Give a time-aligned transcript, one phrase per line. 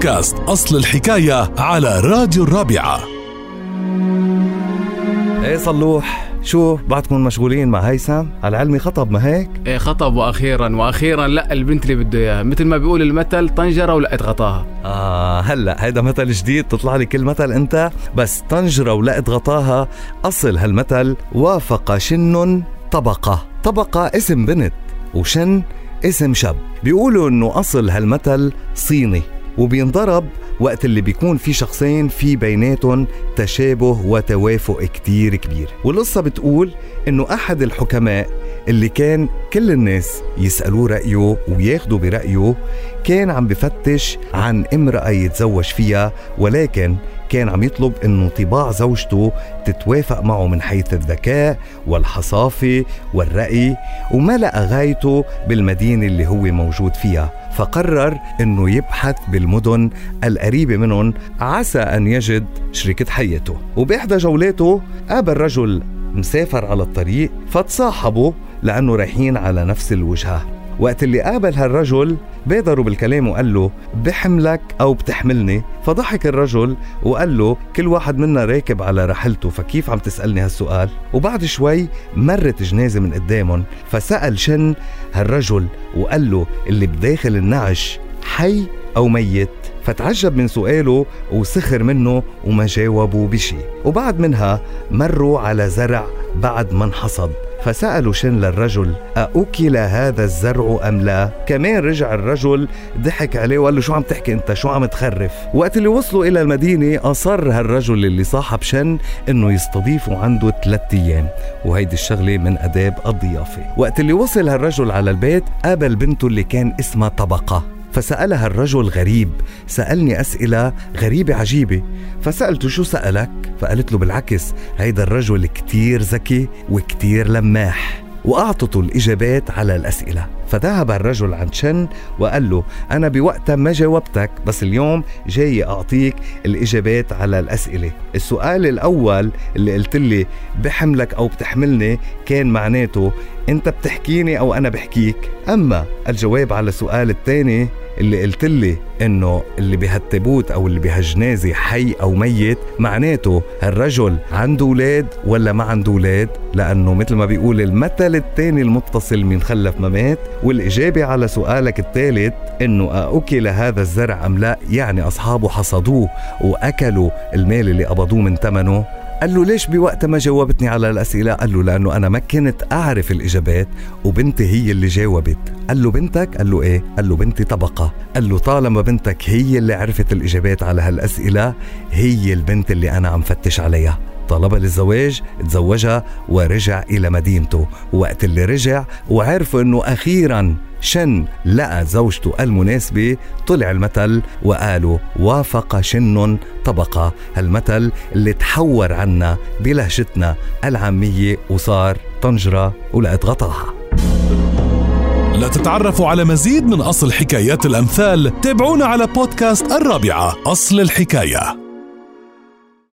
[0.00, 3.00] بودكاست أصل الحكاية على راديو الرابعة.
[5.44, 10.76] إيه صلوح شو بعدكم مشغولين مع هيثم؟ على علمي خطب ما هيك؟ إيه خطب وأخيرا
[10.76, 12.42] وأخيرا لا البنت اللي بده إياها.
[12.42, 14.66] مثل ما بيقول المثل طنجرة ولقت غطاها.
[14.84, 17.90] آه هلأ هيدا مثل جديد تطلع لي كل مثل أنت.
[18.16, 19.88] بس طنجرة ولقت غطاها.
[20.24, 23.46] أصل هالمثل وافق شن طبقة.
[23.64, 24.72] طبقة اسم بنت
[25.14, 25.62] وشن
[26.04, 29.22] اسم شاب بيقولوا إنه أصل هالمثل صيني.
[29.60, 30.24] وبينضرب
[30.60, 33.06] وقت اللي بيكون في شخصين في بيناتهم
[33.36, 35.68] تشابه وتوافق كتير كبير.
[35.84, 36.70] والقصة بتقول
[37.08, 38.30] إنه أحد الحكماء
[38.68, 42.54] اللي كان كل الناس يسألوه رأيه وياخدوا برأيه
[43.04, 46.96] كان عم بفتش عن امرأة يتزوج فيها ولكن
[47.28, 49.32] كان عم يطلب إنه طباع زوجته
[49.66, 53.76] تتوافق معه من حيث الذكاء والحصافة والرأي
[54.14, 57.32] وما لقى غايته بالمدينة اللي هو موجود فيها.
[57.56, 59.90] فقرر إنه يبحث بالمدن
[60.24, 63.56] القريبة منهم عسى أن يجد شريكة حياته.
[63.76, 65.82] وبإحدى جولاته قابل رجل
[66.14, 70.46] مسافر على الطريق فتصاحبوا لأنه رايحين على نفس الوجهة.
[70.80, 72.16] وقت اللي قابل هالرجل
[72.46, 73.70] بادروا بالكلام وقال له
[74.04, 79.98] بحملك أو بتحملني؟ فضحك الرجل وقال له كل واحد منا راكب على رحلته فكيف عم
[79.98, 84.74] تسألني هالسؤال؟ وبعد شوي مرت جنازة من قدامهم فسأل شن
[85.12, 85.66] هالرجل
[85.96, 88.66] وقال له اللي بداخل النعش حي
[88.96, 89.48] أو ميت؟
[89.84, 93.56] فتعجب من سؤاله وسخر منه وما جاوبوا بشي.
[93.84, 96.04] وبعد منها مروا على زرع
[96.36, 97.30] بعد ما انحصد.
[97.64, 102.68] فسألوا شن للرجل أأكل هذا الزرع أم لا؟ كمان رجع الرجل
[103.00, 106.42] ضحك عليه وقال له شو عم تحكي أنت؟ شو عم تخرف؟ وقت اللي وصلوا إلى
[106.42, 111.28] المدينة أصر هالرجل اللي صاحب شن إنه يستضيفه عنده ثلاثة أيام.
[111.64, 113.62] وهيدي الشغلة من أداب الضيافة.
[113.76, 117.79] وقت اللي وصل هالرجل على البيت قابل بنته اللي كان اسمها طبقة.
[117.92, 119.30] فسألها الرجل غريب
[119.66, 121.82] سألني أسئلة غريبة عجيبة.
[122.22, 128.09] فسألته شو سألك؟ فقالت له بالعكس هيدا الرجل كتير ذكي وكتير لماح.
[128.24, 130.26] وأعطته الإجابات على الأسئلة.
[130.48, 131.88] فذهب الرجل عند شن
[132.18, 136.16] وقال له أنا بوقتها ما جاوبتك بس اليوم جاي أعطيك
[136.46, 137.90] الإجابات على الأسئلة.
[138.14, 140.26] السؤال الأول اللي قلت لي
[140.64, 143.12] بحملك أو بتحملني كان معناته
[143.48, 145.30] أنت بتحكيني أو أنا بحكيك.
[145.48, 147.68] أما الجواب على السؤال الثاني
[148.00, 154.66] اللي قلت لي إنه اللي بهالتابوت أو اللي بهالجنازة حي أو ميت معناته هالرجل عنده
[154.66, 159.88] أولاد ولا ما عنده أولاد؟ لأنه مثل ما بيقول المثل الثاني المتصل من خلف ما
[159.88, 166.08] مات والإجابة على سؤالك الثالث إنه أكل هذا الزرع أم لا؟ يعني أصحابه حصدوه
[166.40, 168.84] وأكلوا المال اللي قبضوه من ثمنه؟
[169.20, 173.10] قال له ليش بوقتها ما جاوبتني على الأسئلة؟ قال له لأنه أنا ما كنت أعرف
[173.10, 173.68] الإجابات
[174.04, 175.38] وبنتي هي اللي جاوبت.
[175.68, 177.92] قال له بنتك؟ قال له إيه؟ قال له بنتي طبقة.
[178.14, 181.54] قال له طالما بنتك هي اللي عرفت الإجابات على هالأسئلة
[181.90, 183.98] هي البنت اللي أنا عم فتش عليها.
[184.30, 187.66] طلبها للزواج تزوجها ورجع إلى مدينته.
[187.92, 196.38] وقت اللي رجع وعرفوا أنه أخيرا شن لقى زوجته المناسبة طلع المثل وقالوا وافق شن
[196.64, 197.12] طبقة.
[197.36, 203.74] هالمثل اللي تحور عنا بلهجتنا العامية وصار طنجرة ولقت غطاها.
[205.34, 211.59] لتتعرفوا على مزيد من أصل حكايات الأمثال تابعونا على بودكاست الرابعة أصل الحكاية.